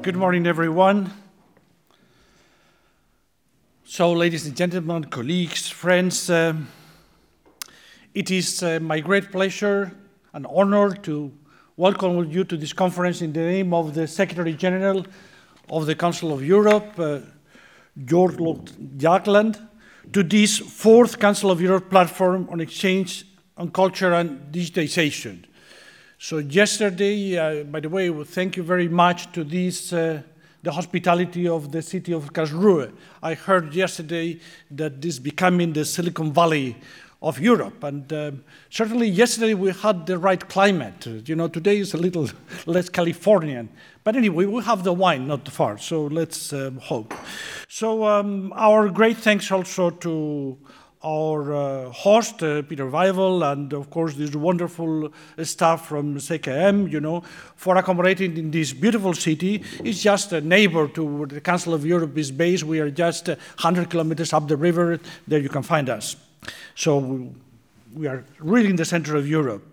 Good 0.00 0.14
morning, 0.14 0.46
everyone. 0.46 1.10
So, 3.84 4.12
ladies 4.12 4.46
and 4.46 4.56
gentlemen, 4.56 5.02
colleagues, 5.04 5.68
friends, 5.68 6.30
um, 6.30 6.68
it 8.14 8.30
is 8.30 8.62
uh, 8.62 8.78
my 8.80 9.00
great 9.00 9.32
pleasure 9.32 9.90
and 10.32 10.46
honor 10.48 10.94
to 10.94 11.32
welcome 11.76 12.30
you 12.30 12.44
to 12.44 12.56
this 12.56 12.72
conference 12.72 13.22
in 13.22 13.32
the 13.32 13.40
name 13.40 13.74
of 13.74 13.94
the 13.94 14.06
Secretary 14.06 14.54
General 14.54 15.04
of 15.68 15.86
the 15.86 15.96
Council 15.96 16.32
of 16.32 16.44
Europe, 16.44 16.96
uh, 16.96 17.18
George 18.04 18.36
Jagland, 18.98 19.58
to 20.12 20.22
this 20.22 20.58
fourth 20.58 21.18
Council 21.18 21.50
of 21.50 21.60
Europe 21.60 21.90
platform 21.90 22.48
on 22.52 22.60
exchange 22.60 23.26
on 23.56 23.72
culture 23.72 24.12
and 24.14 24.52
digitization. 24.52 25.44
So 26.20 26.38
yesterday, 26.38 27.38
uh, 27.38 27.62
by 27.62 27.78
the 27.78 27.88
way, 27.88 28.10
well, 28.10 28.24
thank 28.24 28.56
you 28.56 28.64
very 28.64 28.88
much 28.88 29.30
to 29.30 29.44
this, 29.44 29.92
uh, 29.92 30.20
the 30.64 30.72
hospitality 30.72 31.46
of 31.46 31.70
the 31.70 31.80
city 31.80 32.12
of 32.12 32.32
Karlsruhe. 32.32 32.92
I 33.22 33.34
heard 33.34 33.72
yesterday 33.72 34.40
that 34.72 35.00
this 35.00 35.14
is 35.14 35.20
becoming 35.20 35.72
the 35.74 35.84
Silicon 35.84 36.32
Valley 36.32 36.76
of 37.22 37.38
Europe. 37.38 37.84
And 37.84 38.12
um, 38.12 38.44
certainly 38.68 39.06
yesterday 39.08 39.54
we 39.54 39.70
had 39.70 40.06
the 40.06 40.18
right 40.18 40.48
climate. 40.48 41.06
You 41.06 41.36
know, 41.36 41.46
today 41.46 41.78
is 41.78 41.94
a 41.94 41.98
little 41.98 42.28
less 42.66 42.88
Californian. 42.88 43.68
But 44.02 44.16
anyway, 44.16 44.46
we 44.46 44.60
have 44.64 44.82
the 44.82 44.92
wine 44.92 45.28
not 45.28 45.48
far, 45.48 45.78
so 45.78 46.06
let's 46.06 46.52
um, 46.52 46.78
hope. 46.78 47.14
So 47.68 48.04
um, 48.04 48.52
our 48.56 48.88
great 48.88 49.18
thanks 49.18 49.52
also 49.52 49.90
to 49.90 50.58
our 51.04 51.54
uh, 51.54 51.90
host, 51.90 52.42
uh, 52.42 52.62
Peter 52.62 52.86
Weibel, 52.86 53.52
and 53.52 53.72
of 53.72 53.88
course 53.90 54.14
this 54.14 54.34
wonderful 54.34 55.12
staff 55.42 55.86
from 55.86 56.16
ZKM, 56.16 56.90
you 56.90 57.00
know, 57.00 57.22
for 57.54 57.76
accommodating 57.76 58.36
in 58.36 58.50
this 58.50 58.72
beautiful 58.72 59.14
city. 59.14 59.62
It's 59.84 60.02
just 60.02 60.32
a 60.32 60.40
neighbor 60.40 60.88
to 60.88 61.04
where 61.04 61.26
the 61.26 61.40
Council 61.40 61.72
of 61.74 61.86
Europe 61.86 62.18
is 62.18 62.32
based. 62.32 62.64
We 62.64 62.80
are 62.80 62.90
just 62.90 63.28
100 63.28 63.90
kilometers 63.90 64.32
up 64.32 64.48
the 64.48 64.56
river. 64.56 64.98
There 65.26 65.38
you 65.38 65.48
can 65.48 65.62
find 65.62 65.88
us. 65.88 66.16
So 66.74 67.30
we 67.94 68.06
are 68.06 68.24
really 68.40 68.70
in 68.70 68.76
the 68.76 68.84
center 68.84 69.16
of 69.16 69.28
Europe 69.28 69.64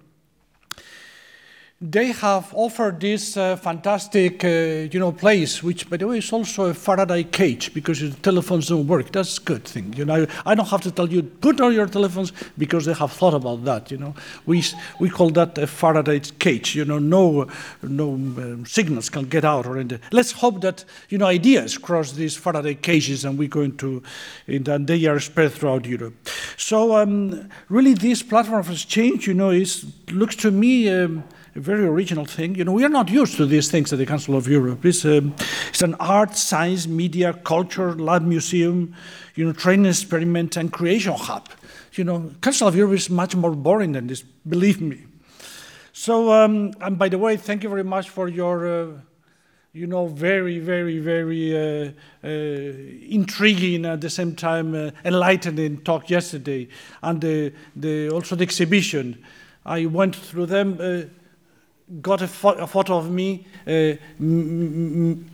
they 1.82 2.14
have 2.14 2.54
offered 2.54 3.02
this 3.02 3.36
uh, 3.36 3.58
fantastic, 3.58 4.46
uh, 4.46 4.88
you 4.90 4.98
know, 4.98 5.12
place, 5.12 5.62
which, 5.62 5.90
by 5.90 5.98
the 5.98 6.08
way, 6.08 6.20
is 6.20 6.32
also 6.32 6.66
a 6.66 6.74
Faraday 6.74 7.24
cage 7.24 7.74
because 7.74 8.00
the 8.00 8.12
telephones 8.22 8.70
don't 8.70 8.88
work. 8.88 9.12
That's 9.12 9.38
a 9.38 9.42
good 9.42 9.66
thing, 9.66 9.94
you 9.94 10.06
know. 10.06 10.26
I 10.46 10.56
don't 10.56 10.70
have 10.70 10.82
to 10.82 10.92
tell 10.92 11.10
you 11.10 11.22
put 11.22 11.60
on 11.60 11.74
your 11.74 11.88
telephones 11.88 12.32
because 12.58 12.86
they 12.86 12.94
have 12.94 13.12
thought 13.12 13.34
about 13.34 13.66
that, 13.66 13.92
you 13.92 13.98
know. 13.98 14.16
We 14.46 14.64
we 15.00 15.10
call 15.10 15.32
that 15.32 15.58
a 15.58 15.68
Faraday 15.68 16.22
cage, 16.40 16.76
you 16.76 16.86
know. 16.86 16.98
No 16.98 17.48
no 17.84 18.14
um, 18.14 18.66
signals 18.66 19.10
can 19.10 19.26
get 19.26 19.44
out 19.44 19.66
or 19.66 19.78
anything. 19.78 20.00
Let's 20.14 20.32
hope 20.32 20.62
that 20.62 20.86
you 21.10 21.18
know 21.18 21.26
ideas 21.26 21.78
cross 21.78 22.14
these 22.14 22.38
Faraday 22.38 22.76
cages 22.76 23.26
and 23.26 23.38
we're 23.38 23.50
going 23.50 23.76
to, 23.78 24.02
and 24.48 24.88
they 24.88 25.06
are 25.08 25.20
spread 25.20 25.52
throughout 25.52 25.86
Europe. 25.86 26.16
So 26.56 26.96
um, 26.96 27.50
really, 27.68 27.96
this 27.96 28.24
platform 28.24 28.62
of 28.62 28.72
exchange, 28.72 29.28
you 29.28 29.34
know, 29.34 29.50
is 29.50 29.86
looks 30.10 30.38
to 30.38 30.52
me. 30.52 30.90
Um, 30.90 31.26
a 31.56 31.60
very 31.60 31.86
original 31.86 32.26
thing. 32.26 32.56
You 32.56 32.66
know, 32.66 32.74
we 32.74 32.84
are 32.84 32.90
not 32.90 33.10
used 33.10 33.38
to 33.38 33.46
these 33.46 33.72
things 33.72 33.94
at 33.94 34.00
the 34.00 34.06
Council 34.06 34.36
of 34.36 34.48
Europe. 34.48 34.86
It's, 34.86 35.06
um, 35.06 35.34
it's 35.70 35.82
an 35.82 35.96
art, 35.96 36.36
science, 36.36 36.86
media, 36.86 37.34
culture, 37.34 37.94
lab 37.96 38.24
museum, 38.24 38.94
you 39.36 39.46
know, 39.46 39.54
training 39.54 39.86
experiment 39.86 40.58
and 40.58 40.72
creation 40.72 41.14
hub. 41.14 41.48
You 41.94 42.04
know, 42.04 42.32
Council 42.42 42.68
of 42.68 42.76
Europe 42.76 42.96
is 42.96 43.10
much 43.10 43.38
more 43.38 43.52
boring 43.52 43.94
than 43.94 44.08
this, 44.08 44.22
believe 44.22 44.82
me. 44.82 45.04
So, 45.94 46.34
um, 46.34 46.74
and 46.82 47.00
by 47.00 47.08
the 47.08 47.18
way, 47.18 47.38
thank 47.38 47.64
you 47.64 47.70
very 47.70 47.86
much 47.86 48.10
for 48.10 48.28
your, 48.28 48.68
uh, 48.68 48.88
you 49.72 49.88
know, 49.88 50.08
very, 50.08 50.60
very, 50.60 51.00
very 51.00 51.56
uh, 51.56 51.92
uh, 52.22 52.28
intriguing 52.28 53.86
at 53.86 54.02
the 54.02 54.10
same 54.10 54.36
time 54.36 54.76
uh, 54.76 54.92
enlightening 55.06 55.78
talk 55.84 56.10
yesterday, 56.10 56.68
and 57.02 57.22
the, 57.22 57.54
the, 57.78 58.10
also 58.10 58.36
the 58.36 58.44
exhibition. 58.44 59.24
I 59.66 59.86
went 59.86 60.18
through 60.18 60.48
them 60.48 60.78
uh, 60.82 61.08
got 62.02 62.22
a, 62.22 62.28
fo 62.28 62.50
a, 62.52 62.68
photo 62.68 62.98
of 62.98 63.12
me, 63.12 63.46
uh, 63.68 63.94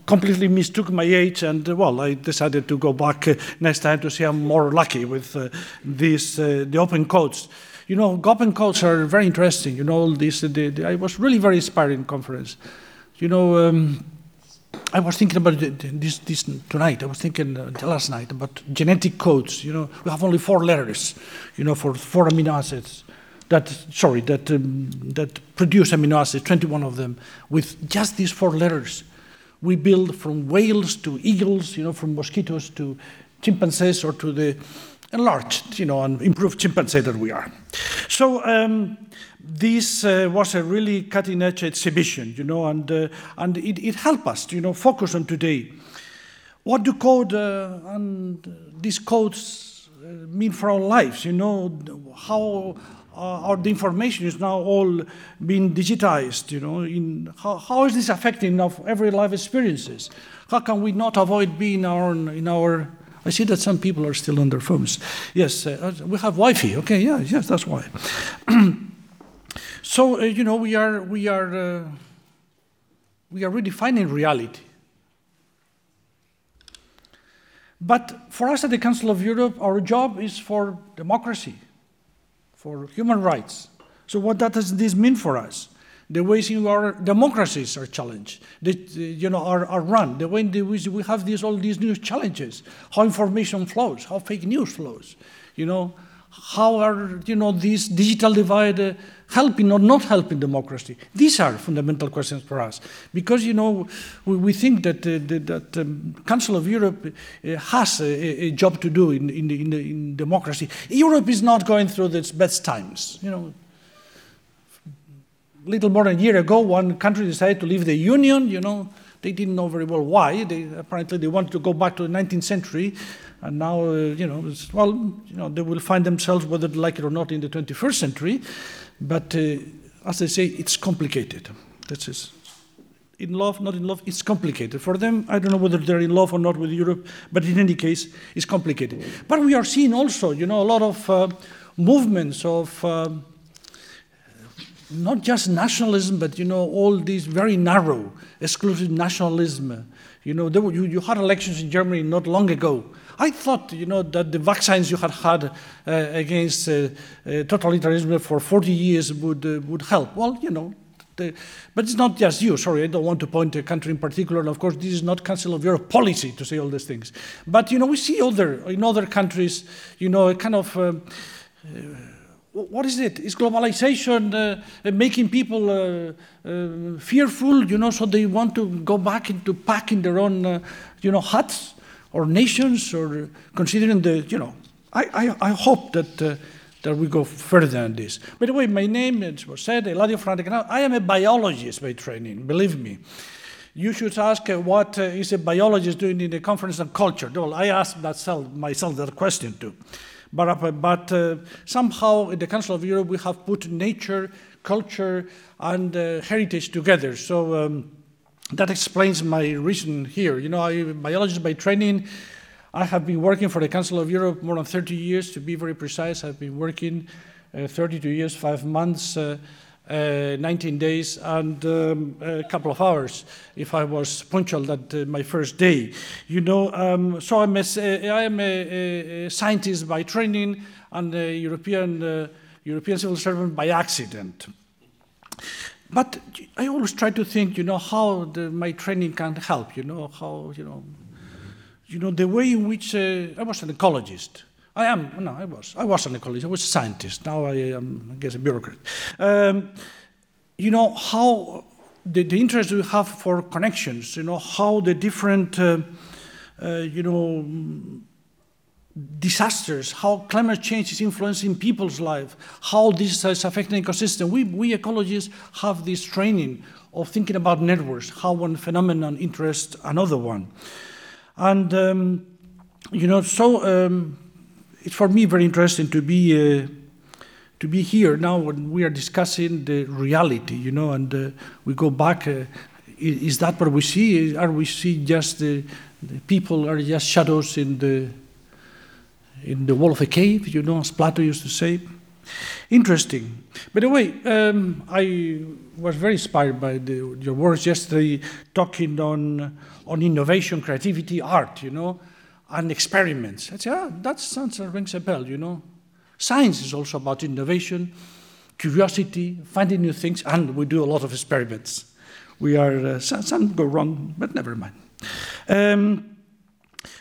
completely 0.06 0.47
mistook 0.47 0.91
my 0.91 1.03
age, 1.03 1.44
and 1.44 1.67
uh, 1.67 1.75
well, 1.75 2.01
I 2.01 2.16
decided 2.16 2.67
to 2.67 2.78
go 2.78 2.94
back 2.94 3.28
uh, 3.28 3.35
next 3.59 3.79
time 3.79 4.00
to 4.01 4.09
see 4.09 4.23
I'm 4.23 4.45
more 4.45 4.72
lucky 4.72 5.06
with 5.06 5.35
uh, 5.35 5.50
these 5.84 6.39
uh, 6.39 6.66
the 6.67 6.78
open 6.78 7.06
codes. 7.06 7.47
You 7.88 7.95
know, 7.95 8.22
open 8.23 8.53
codes 8.53 8.84
are 8.84 9.06
very 9.06 9.25
interesting. 9.25 9.78
You 9.78 9.84
know, 9.84 9.94
all 9.94 10.13
this. 10.13 10.41
The, 10.41 10.69
the, 10.69 10.85
I 10.85 10.95
was 10.95 11.19
really 11.19 11.38
very 11.38 11.56
inspiring 11.56 12.06
conference. 12.06 12.57
You 13.18 13.28
know. 13.28 13.69
Um, 13.69 14.06
I 14.94 15.01
was 15.01 15.18
thinking 15.18 15.38
about 15.38 15.59
this, 15.59 16.19
this 16.19 16.44
tonight. 16.69 17.03
I 17.03 17.06
was 17.06 17.19
thinking 17.19 17.57
uh, 17.57 17.72
last 17.83 18.09
night 18.09 18.31
about 18.31 18.62
genetic 18.72 19.18
codes. 19.18 19.66
You 19.66 19.73
know, 19.73 19.89
we 20.06 20.12
have 20.12 20.23
only 20.23 20.38
four 20.38 20.63
letters, 20.63 21.16
you 21.57 21.66
know, 21.66 21.75
for 21.75 21.94
four 21.94 22.29
amino 22.29 22.53
acids 22.53 23.03
that, 23.51 23.67
sorry, 23.91 24.22
that, 24.22 24.50
um, 24.50 24.89
that 25.13 25.39
produce 25.56 25.91
amino 25.91 26.22
acids, 26.22 26.44
21 26.45 26.84
of 26.84 26.95
them, 26.95 27.17
with 27.50 27.89
just 27.89 28.16
these 28.17 28.31
four 28.31 28.51
letters. 28.51 29.03
We 29.62 29.75
build 29.75 30.16
from 30.16 30.47
whales 30.47 30.95
to 30.97 31.19
eagles, 31.22 31.78
you 31.78 31.84
know, 31.84 31.94
from 31.94 32.16
mosquitoes 32.16 32.69
to 32.72 32.97
chimpanzees 33.41 34.03
or 34.03 34.13
to 34.13 34.31
the 34.31 34.57
enlarged, 35.12 35.78
you 35.78 35.85
know, 35.85 36.01
and 36.03 36.22
improved 36.22 36.59
chimpanzee 36.59 37.01
that 37.01 37.16
we 37.16 37.29
are. 37.31 37.51
So 38.07 38.44
um, 38.45 38.97
this 39.39 40.06
uh, 40.06 40.29
was 40.31 40.56
a 40.56 40.63
really 40.63 41.03
cutting-edge 41.03 41.63
exhibition, 41.63 42.33
you 42.38 42.45
know, 42.45 42.68
and, 42.68 42.89
uh, 42.89 43.09
and 43.38 43.57
it, 43.57 43.79
it, 43.79 43.95
helped 43.95 44.28
us, 44.28 44.50
you 44.53 44.62
know, 44.62 44.72
focus 44.73 45.13
on 45.13 45.25
today. 45.25 45.73
What 46.63 46.83
do 46.83 46.94
code 46.94 47.33
uh, 47.33 47.79
and 47.88 48.47
these 48.79 49.00
codes 49.00 49.89
uh, 50.01 50.07
mean 50.07 50.53
for 50.53 50.72
our 50.72 50.79
lives? 50.79 51.25
You 51.25 51.33
know, 51.33 51.78
how 52.16 52.78
uh, 53.16 53.48
or 53.48 53.58
the 53.58 53.70
information 53.70 54.26
is 54.26 54.40
now 54.40 54.58
all 54.58 55.02
being 55.46 55.74
digitized, 55.74 56.52
you 56.52 56.60
know, 56.60 56.82
in 56.82 57.34
how, 57.38 57.58
how 57.58 57.84
is 57.86 57.94
this 57.94 58.10
affecting 58.10 58.60
of 58.60 58.82
every 58.88 59.12
life 59.12 59.34
experiences? 59.34 60.10
How 60.50 60.60
can 60.60 60.82
we 60.82 60.92
not 60.92 61.18
avoid 61.18 61.60
being 61.60 61.86
our, 61.86 62.12
in 62.12 62.48
our, 62.48 62.90
I 63.26 63.30
see 63.30 63.44
that 63.46 63.58
some 63.58 63.78
people 63.78 64.06
are 64.06 64.14
still 64.14 64.40
on 64.40 64.50
their 64.50 64.62
phones. 64.62 65.00
Yes, 65.34 65.66
uh, 65.66 65.94
we 66.06 66.18
have 66.20 66.36
Wi-Fi, 66.36 66.78
okay, 66.78 67.00
yeah, 67.00 67.20
yes, 67.20 67.48
that's 67.48 67.68
why. 67.68 67.86
so, 69.82 70.22
uh, 70.22 70.24
you 70.24 70.44
know, 70.44 70.56
we 70.56 70.76
are, 70.76 71.02
we 71.02 71.28
are, 71.28 71.56
uh, 71.56 71.84
we 73.30 73.44
are 73.44 73.52
redefining 73.52 74.12
reality. 74.12 74.62
But 77.82 78.28
for 78.30 78.50
us 78.50 78.64
at 78.64 78.70
the 78.70 78.78
Council 78.78 79.10
of 79.10 79.24
Europe, 79.24 79.60
our 79.60 79.82
job 79.82 80.20
is 80.20 80.38
for 80.38 80.78
democracy, 80.96 81.56
for 82.62 82.86
human 82.86 83.24
rights. 83.24 83.70
So 84.06 84.20
what 84.20 84.38
does 84.38 84.78
this 84.78 84.94
mean 84.94 85.16
for 85.16 85.36
us? 85.36 85.70
The 86.12 86.24
ways 86.24 86.52
in 86.52 86.62
which 86.62 86.70
our 86.70 86.92
democracies 86.92 87.76
are 87.76 87.88
challenged, 87.88 88.44
the, 88.62 88.74
you 88.74 89.32
know, 89.32 89.44
are, 89.44 89.66
are 89.66 89.82
run, 89.82 90.20
the 90.20 90.28
way 90.28 90.42
in 90.42 90.52
which 90.70 90.88
we 90.88 91.02
have 91.02 91.26
these, 91.26 91.44
all 91.44 91.58
these 91.58 91.80
new 91.80 91.96
challenges, 91.96 92.62
how 92.92 93.02
information 93.02 93.66
flows, 93.66 94.06
how 94.06 94.20
fake 94.20 94.44
news 94.44 94.76
flows, 94.76 95.16
you 95.56 95.66
know, 95.66 95.96
how 96.31 96.78
are, 96.78 97.19
you 97.25 97.36
know, 97.36 97.52
this 97.52 97.88
digital 97.88 98.34
divide 98.34 98.80
uh, 98.80 98.94
helping 99.30 99.72
or 99.72 99.80
not 99.80 100.03
helping 100.03 100.40
democracy? 100.40 100.97
These 101.14 101.40
are 101.42 101.58
fundamental 101.58 102.09
questions 102.09 102.44
for 102.44 102.62
us. 102.62 102.80
Because, 103.14 103.44
you 103.44 103.53
know, 103.53 103.88
we, 104.25 104.38
we 104.38 104.53
think 104.53 104.84
that 104.84 105.06
uh, 105.06 105.19
the 105.25 105.40
that, 105.40 105.78
um, 105.78 106.16
Council 106.25 106.56
of 106.56 106.68
Europe 106.68 107.06
uh, 107.06 107.56
has 107.58 108.00
a, 108.00 108.46
a, 108.46 108.52
job 108.52 108.80
to 108.81 108.90
do 108.90 109.12
in, 109.12 109.30
in, 109.30 109.52
in, 109.52 109.74
in, 109.74 110.16
democracy. 110.16 110.69
Europe 110.89 111.28
is 111.28 111.44
not 111.44 111.66
going 111.66 111.89
through 111.89 112.07
its 112.07 112.31
best 112.31 112.63
times. 112.63 113.19
You 113.22 113.31
know, 113.31 113.54
little 115.66 115.89
more 115.89 116.06
than 116.06 116.18
a 116.18 116.22
year 116.22 116.38
ago, 116.38 116.60
one 116.60 116.98
country 116.98 117.25
decided 117.25 117.60
to 117.60 117.66
leave 117.66 117.86
the 117.86 117.95
Union, 117.95 118.48
you 118.48 118.62
know, 118.62 118.89
they 119.21 119.31
didn't 119.31 119.56
know 119.56 119.68
very 119.68 119.85
well 119.85 120.01
why. 120.01 120.44
They, 120.44 120.63
apparently, 120.75 121.18
they 121.18 121.27
wanted 121.27 121.51
to 121.51 121.59
go 121.59 121.73
back 121.73 121.95
to 121.97 122.07
the 122.07 122.09
19th 122.09 122.44
century, 122.44 122.95
and 123.41 123.59
now, 123.59 123.81
uh, 123.81 123.94
you 123.94 124.27
know, 124.27 124.53
well, 124.73 124.94
you 125.27 125.35
know, 125.35 125.50
they 125.50 125.62
will 125.62 125.79
find 125.79 126.06
themselves, 126.06 126.45
whether 126.45 126.68
they 126.68 126.77
like 126.77 127.00
it 127.00 127.06
or 127.06 127.12
not, 127.12 127.31
in 127.31 127.41
the 127.41 127.50
21st 127.50 127.94
century. 127.95 128.41
But 129.00 129.35
uh, 129.35 129.57
as 130.06 130.21
I 130.21 130.27
say, 130.27 130.45
it's 130.45 130.77
complicated. 130.77 131.50
That's 131.88 132.31
in 133.21 133.33
love, 133.33 133.62
not 133.62 133.75
in 133.75 133.85
love, 133.85 134.01
it's 134.06 134.23
complicated. 134.23 134.81
For 134.81 134.97
them, 134.97 135.25
I 135.29 135.38
don't 135.38 135.51
know 135.51 135.57
whether 135.57 135.77
they're 135.77 136.00
in 136.00 136.09
love 136.09 136.33
or 136.33 136.39
not 136.39 136.57
with 136.57 136.71
Europe, 136.71 137.06
but 137.31 137.45
in 137.45 137.59
any 137.59 137.75
case, 137.75 138.07
it's 138.33 138.45
complicated. 138.45 139.06
But 139.27 139.41
we 139.41 139.53
are 139.53 139.63
seeing 139.63 139.94
also, 139.94 140.31
you 140.31 140.47
know, 140.47 140.62
a 140.62 140.63
lot 140.63 140.81
of 140.81 141.09
uh, 141.09 141.27
movements 141.77 142.44
of 142.44 142.83
uh, 142.83 143.09
not 144.94 145.22
just 145.22 145.50
nationalism, 145.50 146.20
but, 146.20 146.38
you 146.38 146.46
know, 146.46 146.62
all 146.70 146.98
these 146.98 147.26
very 147.26 147.58
narrow, 147.58 148.12
exclusive 148.40 148.92
nationalism. 148.92 149.92
You 150.24 150.34
know, 150.34 150.48
were, 150.48 150.72
you, 150.72 150.86
you 150.86 151.02
had 151.02 151.18
elections 151.18 151.62
in 151.62 151.72
Germany 151.72 152.04
not 152.04 152.28
long 152.28 152.50
ago 152.50 152.86
I 153.22 153.30
thought, 153.30 153.72
you 153.72 153.86
know, 153.86 154.02
that 154.02 154.32
the 154.32 154.40
vaccines 154.40 154.90
you 154.90 154.98
had 154.98 155.12
had 155.12 155.44
uh, 155.44 155.52
against 155.86 156.68
uh, 156.68 156.72
uh, 156.72 156.90
totalitarianism 157.46 158.20
for 158.20 158.40
40 158.40 158.72
years 158.72 159.14
would, 159.14 159.46
uh, 159.46 159.62
would 159.68 159.84
help. 159.84 160.16
Well, 160.16 160.40
you 160.42 160.50
know, 160.50 160.74
The, 161.18 161.34
but 161.76 161.86
it's 161.86 161.96
not 161.96 162.18
just 162.18 162.42
you. 162.42 162.58
Sorry, 162.58 162.84
I 162.84 162.88
don't 162.88 163.04
want 163.04 163.20
to 163.20 163.28
point 163.28 163.56
a 163.56 163.62
country 163.62 163.92
in 163.92 164.00
particular. 164.00 164.40
And 164.40 164.50
of 164.50 164.58
course, 164.58 164.76
this 164.76 164.94
is 164.94 165.04
not 165.04 165.24
Council 165.24 165.54
of 165.54 165.64
Europe 165.64 165.88
policy 165.90 166.32
to 166.32 166.46
say 166.46 166.58
all 166.58 166.70
these 166.70 166.86
things. 166.86 167.12
But 167.46 167.72
you 167.72 167.78
know, 167.80 167.86
we 167.86 167.98
see 167.98 168.22
other 168.22 168.50
in 168.70 168.84
other 168.84 169.06
countries, 169.06 169.66
you 170.00 170.10
know, 170.10 170.30
a 170.30 170.36
kind 170.36 170.56
of. 170.56 170.76
Uh, 170.76 170.94
what 172.53 172.86
is 172.86 173.00
it? 173.00 173.19
Is 173.19 173.36
globalization 173.36 174.33
uh, 174.33 174.92
making 174.92 175.30
people 175.30 175.69
uh, 175.69 176.13
uh, 176.45 177.00
fearful? 177.00 177.63
You 177.63 177.77
know, 177.77 177.92
so 177.92 178.06
they 178.06 178.25
want 178.25 178.56
to 178.56 178.68
go 178.80 178.98
back 178.98 179.30
into 179.30 179.53
packing 179.53 180.01
their 180.01 180.19
own, 180.19 180.45
uh, 180.45 180.59
you 181.01 181.12
know, 181.12 181.21
huts 181.21 181.75
or 182.12 182.25
nations, 182.25 182.94
or 182.94 183.30
considering 183.56 184.01
the, 184.01 184.19
you 184.19 184.38
know, 184.38 184.53
I, 184.92 185.03
I, 185.13 185.50
I 185.50 185.50
hope 185.51 185.94
that 185.94 186.21
uh, 186.21 186.36
that 186.83 186.98
we 186.98 187.07
go 187.07 187.24
further 187.24 187.68
than 187.68 187.95
this. 187.95 188.19
By 188.39 188.48
the 188.48 188.54
way, 188.54 188.68
my 188.68 188.88
name, 188.88 189.24
it 189.24 189.47
was 189.47 189.62
said, 189.62 189.86
Eladio 189.86 190.18
Fernández 190.18 190.65
I 190.68 190.81
am 190.81 190.94
a 190.94 191.00
biologist 191.00 191.81
by 191.81 191.94
training, 191.94 192.44
believe 192.47 192.77
me. 192.80 192.97
You 193.75 193.94
should 193.94 194.18
ask 194.18 194.50
uh, 194.50 194.59
what 194.59 194.97
is 194.97 195.31
a 195.31 195.38
biologist 195.38 196.00
doing 196.00 196.19
in 196.19 196.31
the 196.31 196.42
conference 196.42 196.81
on 196.81 196.89
culture. 196.89 197.31
Well, 197.33 197.54
I 197.54 197.68
asked 197.68 197.97
myself 198.01 198.95
that 198.97 199.15
question 199.15 199.54
too. 199.57 199.74
But, 200.33 200.81
but 200.81 201.12
uh, 201.12 201.38
somehow 201.66 202.30
in 202.30 202.39
the 202.39 202.48
Council 202.48 202.75
of 202.75 202.86
Europe 202.86 203.07
we 203.07 203.18
have 203.19 203.45
put 203.45 203.69
nature, 203.69 204.31
culture, 204.63 205.28
and 205.60 205.95
uh, 205.95 206.22
heritage 206.22 206.72
together. 206.72 207.16
So 207.16 207.66
um, 207.66 207.92
that 208.54 208.69
explains 208.69 209.24
my 209.24 209.51
reason 209.51 210.06
here. 210.06 210.38
You 210.38 210.50
know, 210.50 210.62
I'm 210.62 210.89
a 210.89 210.94
biologist 210.94 211.44
by 211.44 211.54
training. 211.54 212.07
I 212.74 212.86
have 212.86 213.06
been 213.06 213.22
working 213.22 213.50
for 213.50 213.60
the 213.60 213.68
Council 213.68 214.00
of 214.00 214.10
Europe 214.10 214.42
more 214.42 214.56
than 214.56 214.66
30 214.66 214.95
years, 214.95 215.31
to 215.31 215.39
be 215.42 215.56
very 215.56 215.75
precise. 215.75 216.24
I've 216.24 216.39
been 216.39 216.57
working 216.57 217.07
uh, 217.54 217.68
32 217.68 218.10
years, 218.10 218.36
five 218.36 218.63
months. 218.63 219.18
Uh, 219.92 220.02
uh, 220.02 220.38
19 220.40 220.78
days 220.78 221.18
and 221.18 221.66
um, 221.66 222.16
a 222.22 222.44
couple 222.44 222.72
of 222.72 222.80
hours 222.80 223.26
if 223.56 223.74
I 223.74 223.84
was 223.84 224.24
punctual 224.24 224.62
that 224.62 224.94
uh, 224.94 225.06
my 225.06 225.24
first 225.24 225.58
day. 225.58 225.94
You 226.28 226.42
know, 226.42 226.72
um, 226.74 227.20
so 227.20 227.42
I'm 227.42 227.58
a, 227.58 227.64
I 228.10 228.24
am 228.24 228.40
a, 228.40 229.26
a, 229.26 229.30
scientist 229.30 229.88
by 229.88 230.04
training 230.04 230.64
and 230.92 231.14
a 231.14 231.36
European, 231.36 232.02
uh, 232.02 232.28
European 232.64 232.98
civil 232.98 233.18
servant 233.18 233.56
by 233.56 233.68
accident. 233.68 234.48
But 235.90 236.20
I 236.56 236.68
always 236.68 236.94
try 236.94 237.10
to 237.12 237.26
think, 237.26 237.58
you 237.58 237.64
know, 237.64 237.78
how 237.78 238.26
the, 238.26 238.50
my 238.50 238.72
training 238.72 239.14
can 239.14 239.36
help, 239.36 239.76
you 239.76 239.84
know, 239.84 240.08
how, 240.08 240.54
you 240.56 240.64
know, 240.64 240.84
you 241.88 242.00
know, 242.00 242.12
the 242.12 242.28
way 242.28 242.52
in 242.52 242.68
which 242.68 242.96
uh, 242.96 243.28
I 243.38 243.44
was 243.44 243.62
an 243.64 243.74
ecologist. 243.74 244.44
I 244.75 244.85
am, 244.85 245.12
no, 245.19 245.31
I 245.31 245.45
was. 245.45 245.75
I 245.77 245.83
was 245.83 246.06
an 246.06 246.15
ecologist, 246.15 246.45
I 246.45 246.47
was 246.47 246.63
a 246.63 246.68
scientist. 246.68 247.25
Now 247.25 247.45
I 247.45 247.56
am, 247.56 248.12
I 248.13 248.15
guess, 248.15 248.35
a 248.35 248.39
bureaucrat. 248.39 248.77
Um, 249.19 249.71
you 250.57 250.71
know, 250.71 250.94
how 250.94 251.65
the, 252.06 252.23
the, 252.23 252.39
interest 252.39 252.71
we 252.71 252.81
have 252.83 253.07
for 253.07 253.41
connections, 253.41 254.15
you 254.15 254.23
know, 254.23 254.38
how 254.38 254.79
the 254.79 254.94
different, 254.94 255.59
uh, 255.59 255.79
uh, 256.62 256.77
you 256.77 257.03
know, 257.03 257.45
disasters, 259.19 259.91
how 259.91 260.18
climate 260.29 260.62
change 260.62 260.91
is 260.91 261.01
influencing 261.01 261.56
people's 261.56 262.00
life, 262.00 262.35
how 262.62 262.91
this 262.91 263.23
is 263.25 263.44
affecting 263.44 263.81
the 263.81 263.91
ecosystem. 263.91 264.29
We, 264.29 264.44
we 264.45 264.75
ecologists 264.75 265.29
have 265.62 265.85
this 265.85 266.03
training 266.03 266.63
of 266.94 267.09
thinking 267.09 267.35
about 267.35 267.62
networks, 267.62 268.09
how 268.09 268.33
one 268.33 268.56
phenomenon 268.56 269.18
interests 269.18 269.75
another 269.83 270.18
one. 270.18 270.51
And, 271.38 271.73
um, 271.73 272.25
you 272.91 273.07
know, 273.07 273.21
so 273.21 273.85
um, 273.85 274.18
it's 274.83 274.95
for 274.95 275.07
me 275.07 275.25
very 275.25 275.45
interesting 275.45 275.89
to 275.89 276.01
be 276.01 276.33
uh, 276.36 276.68
to 277.60 277.68
be 277.68 277.83
here 277.83 278.18
now 278.18 278.38
when 278.38 278.72
we 278.72 278.83
are 278.83 278.89
discussing 278.89 279.66
the 279.66 279.83
reality, 279.86 280.56
you 280.56 280.72
know, 280.72 280.94
and 280.94 281.13
uh, 281.13 281.30
we 281.63 281.75
go 281.75 281.92
back. 281.92 282.28
Uh, 282.28 282.45
is 282.98 283.38
that 283.39 283.60
what 283.60 283.72
we 283.72 283.81
see? 283.81 284.36
Are 284.36 284.51
we 284.51 284.66
see 284.66 285.04
just 285.04 285.39
the, 285.39 285.63
the, 286.01 286.19
people 286.22 286.68
are 286.69 286.81
just 286.81 287.06
shadows 287.06 287.57
in 287.57 287.78
the 287.78 288.10
in 289.44 289.66
the 289.66 289.74
wall 289.74 289.92
of 289.92 290.01
a 290.01 290.06
cave, 290.06 290.48
you 290.48 290.62
know, 290.62 290.80
as 290.80 290.92
Plato 290.92 291.22
used 291.22 291.44
to 291.44 291.50
say? 291.50 291.80
Interesting. 292.69 293.44
By 293.74 293.81
the 293.81 293.89
way, 293.89 294.13
um, 294.25 294.83
I 294.89 295.44
was 295.78 295.95
very 295.95 296.13
inspired 296.13 296.60
by 296.60 296.78
the, 296.78 297.18
your 297.19 297.33
words 297.33 297.66
yesterday, 297.66 298.22
talking 298.54 299.00
on 299.00 299.57
on 299.86 300.01
innovation, 300.01 300.62
creativity, 300.62 301.22
art. 301.22 301.62
You 301.62 301.69
know 301.72 302.00
and 302.51 302.71
experiments. 302.71 303.51
I 303.51 303.57
say, 303.57 303.69
ah, 303.69 303.89
that 304.01 304.19
sounds 304.19 304.59
uh, 304.59 304.68
rings 304.68 304.94
a 304.94 305.00
bell, 305.00 305.25
you 305.25 305.38
know. 305.38 305.62
Science 306.18 306.62
is 306.62 306.74
also 306.74 306.98
about 306.98 307.24
innovation, 307.24 307.94
curiosity, 308.57 309.39
finding 309.45 309.81
new 309.81 309.94
things, 309.94 310.21
and 310.24 310.56
we 310.56 310.65
do 310.65 310.83
a 310.83 310.86
lot 310.86 311.03
of 311.03 311.12
experiments. 311.12 311.86
We 312.39 312.57
are, 312.57 312.86
uh, 312.86 313.00
some, 313.00 313.53
go 313.53 313.63
wrong, 313.63 314.15
but 314.18 314.36
never 314.36 314.56
mind. 314.56 314.74
Um, 315.48 316.18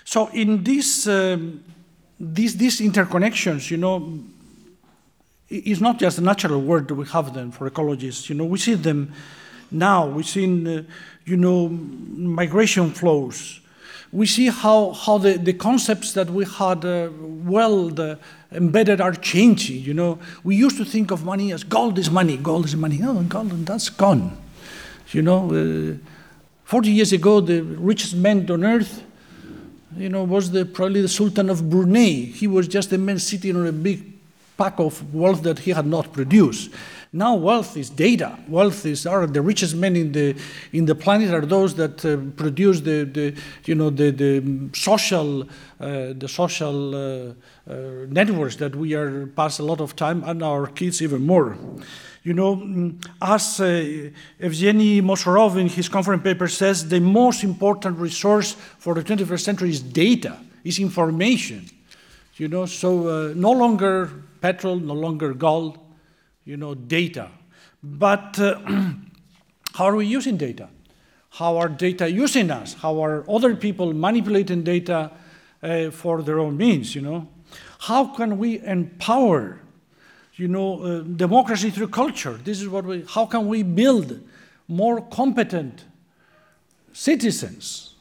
so 0.05 0.29
in 0.29 0.65
this, 0.65 1.07
um, 1.07 1.65
these, 2.19 2.57
these 2.57 2.81
interconnections, 2.81 3.71
you 3.71 3.77
know, 3.77 4.21
it's 5.49 5.81
not 5.81 5.99
just 5.99 6.19
a 6.19 6.21
natural 6.21 6.61
word 6.61 6.89
that 6.89 6.95
we 6.95 7.07
have 7.07 7.35
them 7.35 7.51
for 7.51 7.69
ecologists. 7.69 8.29
You 8.29 8.37
know, 8.37 8.45
we 8.45 8.59
see 8.59 8.75
them 8.75 9.13
now. 9.71 10.07
We've 10.07 10.27
seen, 10.27 10.67
uh, 10.67 10.83
you 11.25 11.37
know, 11.37 11.69
migration 11.69 12.91
flows, 12.93 13.61
we 14.13 14.27
see 14.27 14.49
how, 14.49 14.93
how 14.93 15.19
the, 15.19 15.39
the 15.39 15.53
concepts 15.53 16.13
that 16.15 16.29
we 16.31 16.45
had 16.45 16.85
uh, 16.85 17.11
well 17.21 18.17
embedded 18.51 19.01
are 19.01 19.15
changing. 19.15 19.83
You 19.83 19.95
know, 19.95 20.19
we 20.43 20.57
used 20.57 20.77
to 20.79 20.85
think 20.85 21.11
of 21.11 21.25
money 21.25 21.53
as 21.53 21.63
gold 21.63 21.99
is 21.99 22.11
money, 22.11 22.37
gold 22.37 22.65
is 22.65 22.75
money. 22.75 22.99
No, 22.99 23.15
gold, 23.23 23.51
that's 23.67 23.89
gone. 23.89 24.37
You 25.13 25.23
know, 25.23 25.51
uh, 25.51 25.97
40 26.65 26.91
years 26.91 27.13
ago, 27.13 27.41
the 27.41 27.63
richest 27.63 28.15
man 28.15 28.51
on 28.51 28.65
earth, 28.65 29.03
you 29.97 30.09
know, 30.09 30.25
was 30.25 30.51
the, 30.51 30.65
probably 30.65 31.03
the 31.03 31.09
Sultan 31.09 31.51
of 31.51 31.69
Brunei. 31.69 32.25
He 32.33 32.47
was 32.47 32.69
just 32.69 32.93
a 32.93 32.99
man 32.99 33.19
sitting 33.19 33.57
on 33.57 33.67
a 33.67 33.73
big 33.73 34.13
pack 34.57 34.79
of 34.79 35.15
wealth 35.15 35.43
that 35.43 35.61
he 35.61 35.71
had 35.71 35.87
not 35.87 36.13
produced. 36.13 36.71
Now 37.13 37.35
wealth 37.35 37.77
is 37.77 37.91
data. 37.91 38.39
Wealth 38.47 38.87
is 38.87 39.05
are 39.05 39.27
the 39.27 39.43
richest 39.43 39.75
men 39.75 39.97
in 39.97 40.13
the 40.13 40.37
in 40.73 40.85
the 40.85 40.95
planet 40.95 41.35
are 41.35 41.45
those 41.45 41.75
that 41.75 42.05
uh, 42.05 42.19
produce 42.37 42.83
the, 42.83 43.03
the 43.03 43.35
you 43.65 43.75
know 43.75 43.91
the 43.91 44.13
the 44.13 44.71
social 44.73 45.43
uh, 45.81 46.13
the 46.17 46.29
social 46.29 46.95
uh, 46.95 47.35
uh 47.69 48.07
networks 48.09 48.57
that 48.57 48.77
we 48.77 48.95
are 48.95 49.27
pass 49.27 49.59
a 49.59 49.65
lot 49.65 49.81
of 49.81 49.97
time 49.97 50.23
and 50.25 50.41
our 50.41 50.69
kids 50.69 51.03
even 51.03 51.27
more. 51.27 51.59
You 52.23 52.35
know, 52.35 52.57
mm, 52.57 53.05
as 53.21 53.59
uh, 53.61 54.11
Evgeny 54.39 55.03
Morozov 55.03 55.59
in 55.59 55.69
his 55.69 55.89
conference 55.89 56.23
paper 56.23 56.47
says, 56.47 56.89
the 56.89 57.01
most 57.01 57.43
important 57.43 57.99
resource 57.99 58.53
for 58.79 58.95
the 58.95 59.03
21st 59.03 59.41
century 59.41 59.71
is 59.71 59.81
data, 59.81 60.37
is 60.63 60.79
information. 60.79 61.67
You 62.37 62.49
know, 62.49 62.67
so 62.67 63.09
uh, 63.09 63.33
no 63.35 63.51
longer 63.51 64.13
petrol, 64.41 64.77
no 64.77 64.95
longer 64.95 65.35
gold, 65.35 65.79
you 66.45 66.57
know, 66.57 66.75
data. 66.75 67.31
But 67.83 68.39
uh, 68.39 68.59
how 69.75 69.85
are 69.87 69.97
we 69.97 70.07
using 70.07 70.37
data? 70.37 70.69
How 71.31 71.59
are 71.59 71.69
data 71.69 72.11
using 72.11 72.51
us? 72.51 72.75
How 72.75 73.03
are 73.05 73.25
other 73.31 73.55
people 73.55 73.93
manipulating 73.93 74.65
data 74.65 75.13
uh, 75.63 75.91
for 75.91 76.23
their 76.23 76.41
own 76.41 76.57
means, 76.57 76.95
you 76.95 77.01
know? 77.01 77.29
How 77.79 78.07
can 78.07 78.39
we 78.39 78.61
empower, 78.61 79.61
you 80.35 80.49
know, 80.49 80.83
uh, 80.83 81.01
democracy 81.03 81.71
through 81.71 81.89
culture? 81.89 82.39
This 82.45 82.61
is 82.61 82.69
what 82.69 82.85
we, 82.85 83.05
how 83.09 83.27
can 83.27 83.47
we 83.47 83.63
build 83.63 84.21
more 84.69 85.01
competent 85.01 85.85
citizens? 86.93 87.95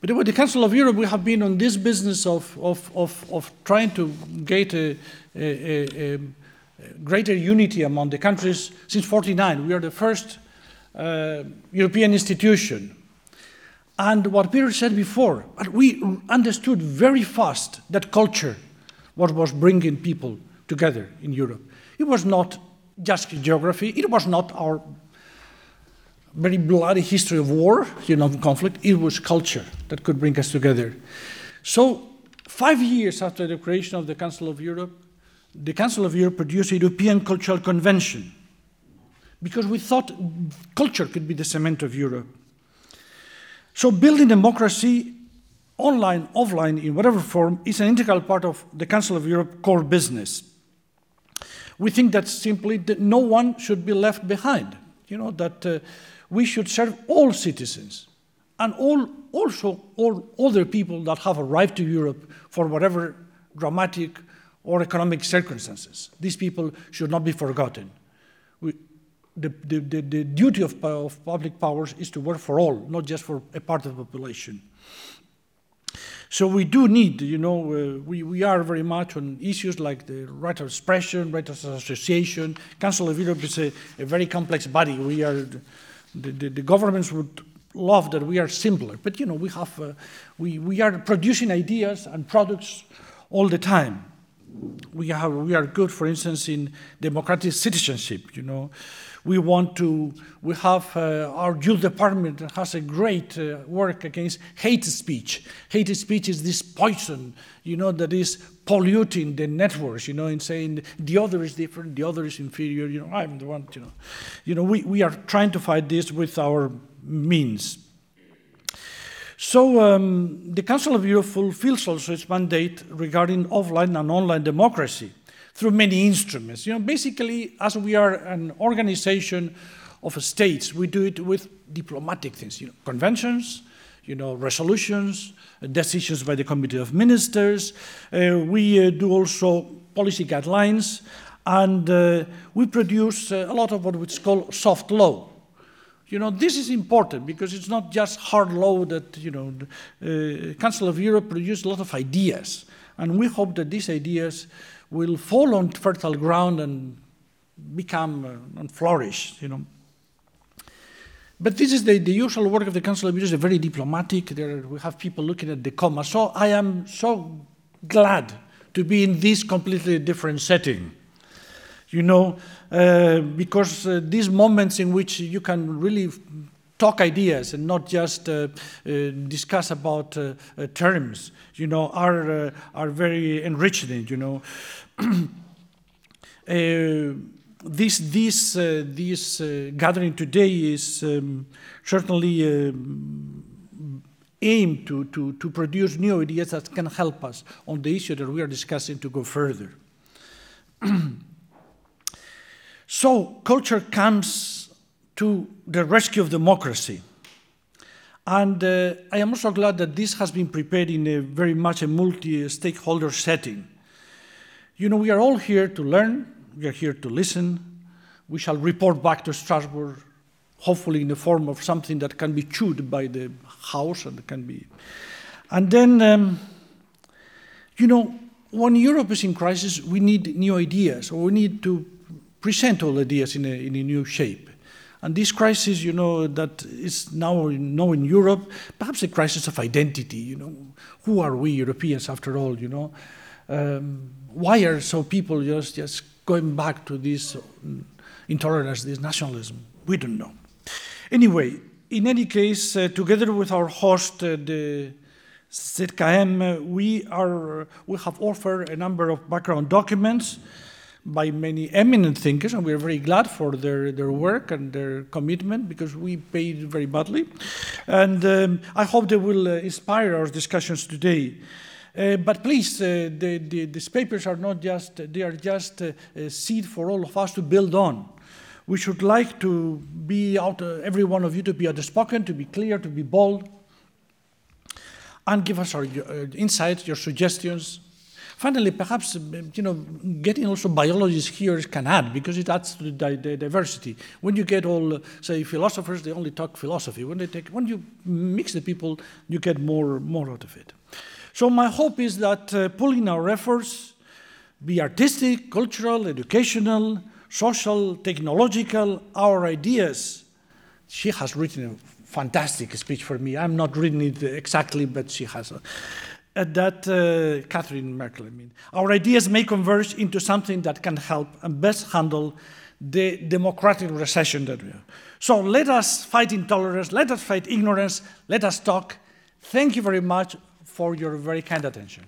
But 0.00 0.14
with 0.14 0.26
the 0.26 0.32
Council 0.32 0.62
of 0.62 0.74
Europe, 0.74 0.96
we 0.96 1.06
have 1.06 1.24
been 1.24 1.42
on 1.42 1.58
this 1.58 1.76
business 1.76 2.24
of, 2.24 2.56
of, 2.60 2.90
of, 2.96 3.32
of 3.32 3.50
trying 3.64 3.90
to 3.92 4.08
get 4.44 4.72
a, 4.74 4.96
greater 7.04 7.34
unity 7.34 7.82
among 7.82 8.10
the 8.10 8.18
countries 8.18 8.72
since 8.86 9.04
49. 9.04 9.66
We 9.66 9.74
are 9.74 9.80
the 9.80 9.90
first 9.90 10.38
uh, 10.94 11.44
European 11.72 12.12
institution. 12.12 12.96
And 13.98 14.26
what 14.28 14.52
Peter 14.52 14.70
said 14.72 14.94
before, 14.94 15.44
we 15.72 16.02
understood 16.28 16.80
very 16.80 17.24
fast 17.24 17.80
that 17.90 18.12
culture 18.12 18.56
what 19.16 19.32
was 19.32 19.50
bringing 19.50 19.96
people 19.96 20.38
together 20.68 21.08
in 21.20 21.32
Europe. 21.32 21.60
It 21.98 22.04
was 22.04 22.24
not 22.24 22.58
just 23.02 23.30
geography, 23.30 23.88
it 23.90 24.08
was 24.08 24.26
not 24.26 24.52
our 24.54 24.80
very 26.34 26.56
bloody 26.58 27.00
history 27.00 27.38
of 27.38 27.50
war, 27.50 27.86
you 28.06 28.14
know, 28.14 28.28
conflict, 28.28 28.78
it 28.84 28.94
was 28.94 29.18
culture 29.18 29.64
that 29.88 30.04
could 30.04 30.20
bring 30.20 30.38
us 30.38 30.52
together. 30.52 30.94
So, 31.64 32.08
five 32.46 32.80
years 32.80 33.22
after 33.22 33.46
the 33.46 33.56
creation 33.56 33.98
of 33.98 34.06
the 34.06 34.14
Council 34.14 34.48
of 34.48 34.60
Europe, 34.60 34.92
the 35.62 35.72
Council 35.72 36.04
of 36.04 36.14
Europe 36.14 36.36
produced 36.36 36.72
a 36.72 36.78
European 36.78 37.24
Cultural 37.24 37.58
Convention 37.58 38.32
because 39.42 39.66
we 39.66 39.78
thought 39.78 40.12
culture 40.74 41.06
could 41.06 41.26
be 41.26 41.34
the 41.34 41.44
cement 41.44 41.82
of 41.82 41.94
Europe. 41.94 42.26
So, 43.74 43.90
building 43.90 44.28
democracy, 44.28 45.14
online, 45.76 46.28
offline, 46.34 46.82
in 46.82 46.94
whatever 46.94 47.20
form, 47.20 47.60
is 47.64 47.80
an 47.80 47.88
integral 47.88 48.20
part 48.20 48.44
of 48.44 48.64
the 48.72 48.86
Council 48.86 49.16
of 49.16 49.26
Europe 49.26 49.62
core 49.62 49.84
business. 49.84 50.42
We 51.78 51.90
think 51.90 52.12
that 52.12 52.26
simply 52.26 52.78
that 52.78 52.98
no 52.98 53.18
one 53.18 53.56
should 53.58 53.86
be 53.86 53.92
left 53.92 54.26
behind, 54.26 54.76
you 55.06 55.16
know, 55.16 55.30
that 55.32 55.64
uh, 55.64 55.78
we 56.28 56.44
should 56.44 56.68
serve 56.68 56.98
all 57.06 57.32
citizens 57.32 58.08
and 58.58 58.74
all, 58.74 59.08
also 59.30 59.80
all 59.96 60.28
other 60.38 60.64
people 60.64 61.04
that 61.04 61.18
have 61.18 61.38
arrived 61.38 61.76
to 61.76 61.84
Europe 61.84 62.28
for 62.50 62.66
whatever 62.66 63.14
dramatic 63.56 64.18
or 64.68 64.82
economic 64.82 65.24
circumstances. 65.24 66.10
These 66.20 66.36
people 66.36 66.72
should 66.90 67.10
not 67.10 67.24
be 67.24 67.32
forgotten. 67.32 67.90
We, 68.60 68.74
the, 69.34 69.48
the, 69.64 69.78
the, 69.78 70.00
the, 70.02 70.24
duty 70.24 70.60
of, 70.60 70.84
of 70.84 71.24
public 71.24 71.58
powers 71.58 71.94
is 71.98 72.10
to 72.10 72.20
work 72.20 72.38
for 72.38 72.60
all, 72.60 72.86
not 72.90 73.06
just 73.06 73.24
for 73.24 73.40
a 73.54 73.60
part 73.60 73.86
of 73.86 73.96
the 73.96 74.04
population. 74.04 74.60
So 76.28 76.46
we 76.46 76.64
do 76.64 76.86
need, 76.86 77.22
you 77.22 77.38
know, 77.38 77.58
uh, 77.72 77.98
we, 78.00 78.22
we 78.22 78.42
are 78.42 78.62
very 78.62 78.82
much 78.82 79.16
on 79.16 79.38
issues 79.40 79.80
like 79.80 80.04
the 80.04 80.26
right 80.26 80.60
of 80.60 80.66
expression, 80.66 81.32
right 81.32 81.48
of 81.48 81.64
association. 81.64 82.58
Council 82.78 83.08
of 83.08 83.18
Europe 83.18 83.42
is 83.42 83.56
a, 83.56 83.72
a 83.98 84.04
very 84.04 84.26
complex 84.26 84.66
body. 84.66 84.98
We 84.98 85.24
are, 85.24 85.48
the, 86.14 86.30
the, 86.30 86.48
the, 86.50 86.62
governments 86.62 87.10
would 87.10 87.40
love 87.72 88.10
that 88.10 88.22
we 88.22 88.38
are 88.38 88.48
simpler, 88.48 88.98
but 89.02 89.18
you 89.18 89.24
know, 89.24 89.34
we 89.34 89.48
have, 89.48 89.80
uh, 89.80 89.92
we, 90.36 90.58
we 90.58 90.82
are 90.82 90.98
producing 90.98 91.50
ideas 91.50 92.06
and 92.06 92.28
products 92.28 92.84
all 93.30 93.48
the 93.48 93.58
time. 93.58 94.04
We, 94.92 95.08
have, 95.08 95.32
we 95.32 95.54
are 95.54 95.66
good, 95.66 95.92
for 95.92 96.06
instance, 96.06 96.48
in 96.48 96.72
democratic 97.00 97.52
citizenship, 97.52 98.36
you 98.36 98.42
know 98.42 98.70
we 99.28 99.38
want 99.38 99.76
to, 99.76 100.14
we 100.40 100.54
have 100.54 100.96
uh, 100.96 101.30
our 101.34 101.56
youth 101.60 101.82
department 101.82 102.50
has 102.52 102.74
a 102.74 102.80
great 102.80 103.38
uh, 103.38 103.58
work 103.66 104.04
against 104.04 104.38
hate 104.56 104.84
speech. 104.84 105.44
Hate 105.68 105.94
speech 105.94 106.28
is 106.28 106.42
this 106.42 106.62
poison, 106.62 107.34
you 107.62 107.76
know, 107.76 107.92
that 107.92 108.12
is 108.12 108.36
polluting 108.64 109.36
the 109.36 109.46
networks, 109.46 110.08
you 110.08 110.14
know, 110.14 110.26
and 110.26 110.42
saying 110.42 110.82
the 110.98 111.18
other 111.18 111.42
is 111.42 111.54
different, 111.54 111.94
the 111.94 112.04
other 112.04 112.24
is 112.24 112.38
inferior, 112.38 112.86
you 112.86 113.00
know, 113.00 113.12
I'm 113.12 113.38
the 113.38 113.44
one, 113.44 113.68
you 113.74 113.82
know. 113.82 113.92
You 114.44 114.54
know, 114.54 114.62
we, 114.62 114.82
we 114.82 115.02
are 115.02 115.14
trying 115.26 115.50
to 115.52 115.60
fight 115.60 115.88
this 115.90 116.10
with 116.10 116.38
our 116.38 116.72
means. 117.02 117.78
So 119.40 119.80
um, 119.80 120.52
the 120.52 120.64
Council 120.64 120.96
of 120.96 121.06
Europe 121.06 121.26
fulfills 121.26 121.86
also 121.86 122.12
its 122.12 122.28
mandate 122.28 122.82
regarding 122.90 123.44
offline 123.50 123.96
and 123.96 124.10
online 124.10 124.42
democracy 124.42 125.12
through 125.54 125.70
many 125.70 126.08
instruments. 126.08 126.66
You 126.66 126.72
know, 126.72 126.80
basically, 126.80 127.54
as 127.60 127.78
we 127.78 127.94
are 127.94 128.14
an 128.14 128.52
organization 128.58 129.54
of 130.02 130.20
states, 130.24 130.74
we 130.74 130.88
do 130.88 131.04
it 131.04 131.20
with 131.20 131.48
diplomatic 131.72 132.34
things, 132.34 132.60
you 132.60 132.66
know, 132.66 132.72
conventions, 132.84 133.62
you 134.02 134.16
know, 134.16 134.34
resolutions, 134.34 135.34
decisions 135.70 136.24
by 136.24 136.34
the 136.34 136.42
Committee 136.42 136.78
of 136.78 136.92
Ministers. 136.92 137.74
Uh, 138.12 138.40
we 138.44 138.84
uh, 138.84 138.90
do 138.90 139.12
also 139.12 139.62
policy 139.94 140.24
guidelines, 140.24 141.02
and 141.46 141.88
uh, 141.88 142.24
we 142.54 142.66
produce 142.66 143.30
uh, 143.30 143.46
a 143.48 143.54
lot 143.54 143.70
of 143.70 143.84
what 143.84 143.94
we 143.94 144.04
call 144.08 144.50
soft 144.50 144.90
law. 144.90 145.28
You 146.08 146.18
know, 146.18 146.30
this 146.30 146.56
is 146.56 146.70
important 146.70 147.26
because 147.26 147.52
it's 147.52 147.68
not 147.68 147.92
just 147.92 148.18
hard 148.18 148.52
law 148.52 148.84
that, 148.86 149.18
you 149.18 149.30
know, 149.30 149.52
the 150.00 150.50
uh, 150.50 150.54
Council 150.54 150.88
of 150.88 150.98
Europe 150.98 151.28
produces 151.28 151.64
a 151.66 151.68
lot 151.68 151.80
of 151.80 151.92
ideas, 151.94 152.64
and 152.96 153.18
we 153.18 153.26
hope 153.26 153.54
that 153.56 153.70
these 153.70 153.90
ideas 153.90 154.46
will 154.90 155.18
fall 155.18 155.54
on 155.54 155.70
fertile 155.70 156.14
ground 156.14 156.60
and 156.60 156.96
become 157.74 158.24
uh, 158.24 158.60
and 158.60 158.72
flourish, 158.72 159.34
you 159.40 159.48
know. 159.48 159.62
But 161.40 161.56
this 161.56 161.72
is 161.72 161.84
the, 161.84 161.98
the 161.98 162.12
usual 162.12 162.48
work 162.48 162.66
of 162.66 162.74
the 162.74 162.80
Council 162.80 163.08
of 163.08 163.14
Europe, 163.14 163.32
is 163.32 163.38
very 163.38 163.58
diplomatic. 163.58 164.26
There, 164.30 164.58
we 164.58 164.80
have 164.80 164.98
people 164.98 165.22
looking 165.22 165.50
at 165.50 165.62
the 165.62 165.70
comma. 165.70 166.04
So 166.04 166.28
I 166.34 166.48
am 166.48 166.86
so 166.86 167.46
glad 167.86 168.32
to 168.74 168.82
be 168.82 169.04
in 169.04 169.20
this 169.20 169.44
completely 169.44 169.98
different 169.98 170.40
setting. 170.40 170.92
You 171.90 172.02
know, 172.02 172.36
uh, 172.70 173.20
because 173.20 173.86
uh, 173.86 174.00
these 174.02 174.28
moments 174.28 174.78
in 174.78 174.92
which 174.92 175.20
you 175.20 175.40
can 175.40 175.80
really 175.80 176.10
talk 176.78 177.00
ideas 177.00 177.54
and 177.54 177.66
not 177.66 177.86
just 177.86 178.28
uh, 178.28 178.48
uh, 178.86 179.10
discuss 179.26 179.70
about 179.70 180.16
uh, 180.16 180.34
uh 180.56 180.66
terms, 180.74 181.32
you 181.54 181.66
know, 181.66 181.88
are, 181.88 182.52
are 182.74 182.90
very 182.90 183.42
enriching, 183.42 184.06
you 184.08 184.16
know. 184.16 184.42
This 187.60 187.98
this, 187.98 188.52
this 188.52 189.42
gathering 189.76 190.14
today 190.14 190.72
is 190.72 191.02
um, 191.02 191.44
certainly 191.84 192.46
um, 192.46 193.42
aimed 194.40 194.86
to, 194.86 195.04
to, 195.06 195.32
to 195.34 195.50
produce 195.50 195.98
new 195.98 196.22
ideas 196.22 196.50
that 196.50 196.72
can 196.72 196.86
help 196.86 197.24
us 197.24 197.42
on 197.66 197.82
the 197.82 197.94
issue 197.94 198.14
that 198.14 198.28
we 198.28 198.40
are 198.40 198.46
discussing 198.46 198.98
to 199.00 199.10
go 199.10 199.24
further. 199.24 199.72
so 202.88 203.40
culture 203.44 203.80
comes 203.80 204.70
to 205.16 205.46
the 205.66 205.84
rescue 205.84 206.22
of 206.22 206.30
democracy. 206.30 207.02
And 208.26 208.62
uh, 208.64 208.94
I 209.12 209.18
am 209.18 209.30
also 209.30 209.50
glad 209.50 209.76
that 209.78 209.94
this 209.94 210.14
has 210.14 210.30
been 210.30 210.48
prepared 210.48 210.90
in 210.90 211.06
a 211.06 211.18
very 211.18 211.54
much 211.54 211.82
a 211.82 211.86
multi-stakeholder 211.86 213.10
setting. 213.10 213.68
You 214.76 214.88
know, 214.88 214.96
we 214.96 215.10
are 215.10 215.20
all 215.20 215.36
here 215.36 215.68
to 215.68 215.82
learn, 215.82 216.32
we 216.56 216.66
are 216.66 216.72
here 216.72 216.94
to 216.94 217.08
listen. 217.08 217.60
We 218.28 218.38
shall 218.38 218.56
report 218.56 219.02
back 219.02 219.24
to 219.24 219.32
Strasbourg, 219.32 220.02
hopefully 220.58 221.02
in 221.02 221.08
the 221.08 221.16
form 221.16 221.48
of 221.48 221.62
something 221.62 221.98
that 221.98 222.16
can 222.16 222.32
be 222.32 222.42
chewed 222.42 222.90
by 222.90 223.06
the 223.06 223.30
House 223.72 224.06
and 224.06 224.26
can 224.26 224.42
be. 224.42 224.66
And 225.50 225.70
then, 225.70 226.00
um, 226.00 226.40
you 227.76 227.86
know, 227.86 228.18
when 228.50 228.76
Europe 228.76 229.10
is 229.10 229.24
in 229.24 229.34
crisis, 229.34 229.82
we 229.82 230.00
need 230.00 230.36
new 230.36 230.56
ideas, 230.56 231.10
or 231.10 231.24
we 231.24 231.32
need 231.32 231.62
to 231.62 231.86
present 232.40 232.82
all 232.82 232.98
ideas 232.98 233.36
in 233.36 233.44
a, 233.44 233.66
in 233.66 233.76
a 233.76 233.82
new 233.82 234.04
shape. 234.04 234.50
And 235.00 235.14
this 235.14 235.30
crisis, 235.30 235.82
you 235.82 235.92
know, 235.92 236.26
that 236.26 236.64
is 236.64 237.12
now, 237.12 237.48
now 237.48 237.92
in 237.92 238.04
Europe, 238.04 238.50
perhaps 238.78 239.02
a 239.04 239.08
crisis 239.08 239.46
of 239.46 239.58
identity, 239.58 240.16
you 240.16 240.36
know. 240.36 240.54
Who 241.04 241.20
are 241.20 241.36
we 241.36 241.52
Europeans 241.52 242.08
after 242.08 242.36
all, 242.36 242.58
you 242.58 242.68
know? 242.68 242.92
Um, 243.48 244.10
why 244.28 244.58
are 244.64 244.80
so 244.80 245.02
people 245.02 245.42
just, 245.42 245.76
just 245.76 246.02
going 246.26 246.56
back 246.56 246.84
to 246.86 246.98
this 246.98 247.36
intolerance, 248.28 248.82
this 248.82 248.98
nationalism? 248.98 249.64
We 249.86 249.96
don't 249.96 250.18
know. 250.18 250.32
Anyway, 251.10 251.60
in 251.90 252.06
any 252.06 252.26
case, 252.26 252.76
uh, 252.76 252.88
together 252.88 253.32
with 253.32 253.52
our 253.52 253.68
host, 253.68 254.22
uh, 254.22 254.36
the 254.36 254.92
ZKM, 255.50 256.66
we, 256.66 257.06
are, 257.06 257.68
we 257.86 257.98
have 257.98 258.20
offered 258.20 258.68
a 258.68 258.76
number 258.76 259.08
of 259.10 259.30
background 259.30 259.68
documents 259.68 260.38
by 261.12 261.30
many 261.30 261.70
eminent 261.70 262.18
thinkers, 262.18 262.52
and 262.52 262.64
we're 262.64 262.78
very 262.78 262.98
glad 262.98 263.28
for 263.30 263.52
their, 263.52 263.90
their 263.92 264.12
work 264.12 264.50
and 264.50 264.72
their 264.72 265.04
commitment 265.04 265.68
because 265.68 265.96
we 265.96 266.18
paid 266.18 266.70
very 266.70 266.86
badly. 266.86 267.26
And 267.86 268.24
um, 268.24 268.60
I 268.76 268.84
hope 268.84 269.08
they 269.08 269.16
will 269.16 269.48
uh, 269.48 269.52
inspire 269.56 270.14
our 270.14 270.26
discussions 270.26 270.86
today. 270.86 271.38
Uh, 271.96 272.16
but 272.16 272.42
please, 272.42 272.80
uh, 272.80 273.10
the, 273.16 273.38
the, 273.38 273.64
these 273.64 273.88
papers 273.88 274.26
are 274.26 274.36
not 274.36 274.60
just, 274.60 275.12
they 275.12 275.22
are 275.22 275.32
just 275.32 275.80
uh, 275.82 275.92
a 276.14 276.28
seed 276.28 276.66
for 276.66 276.90
all 276.90 277.02
of 277.02 277.16
us 277.16 277.32
to 277.32 277.42
build 277.42 277.74
on. 277.74 278.08
We 278.66 278.76
should 278.76 279.02
like 279.02 279.40
to 279.40 279.76
be 280.06 280.38
out, 280.38 280.60
uh, 280.60 280.80
every 280.84 281.04
one 281.04 281.24
of 281.24 281.34
you 281.34 281.42
to 281.44 281.54
be 281.54 281.66
outspoken, 281.66 282.24
to 282.24 282.34
be 282.34 282.44
clear, 282.44 282.78
to 282.78 282.88
be 282.88 283.02
bold, 283.02 283.48
and 285.26 285.44
give 285.44 285.58
us 285.58 285.74
our 285.74 285.84
uh, 285.84 286.26
insights, 286.34 286.86
your 286.86 286.96
suggestions, 286.96 287.80
Finally, 288.38 288.70
perhaps 288.70 289.16
you 289.16 289.62
know, 289.64 289.74
getting 290.22 290.46
also 290.46 290.68
biologists 290.68 291.28
here 291.38 291.60
can 291.60 291.88
add 291.88 292.12
because 292.12 292.38
it 292.38 292.48
adds 292.48 292.76
to 292.76 292.84
the, 292.84 293.16
the 293.16 293.36
diversity. 293.36 293.96
When 294.20 294.36
you 294.36 294.44
get 294.44 294.64
all, 294.64 295.00
say, 295.20 295.42
philosophers, 295.42 296.02
they 296.02 296.12
only 296.12 296.30
talk 296.30 296.56
philosophy. 296.56 297.02
When 297.02 297.18
they 297.18 297.26
take, 297.26 297.48
when 297.48 297.66
you 297.66 297.82
mix 298.04 298.52
the 298.52 298.60
people, 298.60 299.00
you 299.28 299.40
get 299.40 299.58
more, 299.58 299.98
more 299.98 300.30
out 300.30 300.44
of 300.44 300.56
it. 300.56 300.72
So 301.32 301.50
my 301.50 301.66
hope 301.66 301.98
is 301.98 302.18
that 302.18 302.54
uh, 302.54 302.68
pulling 302.68 303.08
our 303.08 303.28
efforts, 303.28 303.94
be 304.64 304.80
artistic, 304.80 305.50
cultural, 305.50 306.06
educational, 306.06 307.02
social, 307.28 307.96
technological, 307.96 309.02
our 309.16 309.46
ideas. 309.46 310.22
She 310.86 311.10
has 311.10 311.34
written 311.34 311.72
a 311.72 312.06
fantastic 312.06 312.76
speech 312.76 313.02
for 313.02 313.18
me. 313.18 313.36
I'm 313.36 313.56
not 313.56 313.76
reading 313.76 314.00
it 314.00 314.22
exactly, 314.22 314.84
but 314.84 315.10
she 315.10 315.24
has. 315.24 315.52
Uh, 316.38 316.44
that 316.44 316.86
uh, 316.86 317.44
Catherine 317.48 317.96
Merkel, 317.96 318.24
I 318.24 318.30
mean, 318.30 318.52
our 318.72 318.92
ideas 318.92 319.28
may 319.28 319.42
converge 319.42 319.94
into 319.94 320.20
something 320.20 320.62
that 320.62 320.84
can 320.84 320.96
help 320.96 321.26
and 321.42 321.60
best 321.60 321.90
handle 321.90 322.36
the 322.80 323.16
democratic 323.16 323.90
recession 323.90 324.44
that 324.44 324.62
we 324.62 324.70
have. 324.70 324.84
So 325.18 325.40
let 325.40 325.68
us 325.68 326.04
fight 326.04 326.32
intolerance, 326.32 326.92
let 326.92 327.10
us 327.10 327.24
fight 327.24 327.48
ignorance, 327.48 328.02
let 328.28 328.44
us 328.44 328.60
talk. 328.60 328.98
Thank 329.40 329.74
you 329.74 329.82
very 329.82 330.00
much 330.00 330.36
for 330.62 330.94
your 330.94 331.16
very 331.16 331.42
kind 331.42 331.64
attention. 331.64 332.04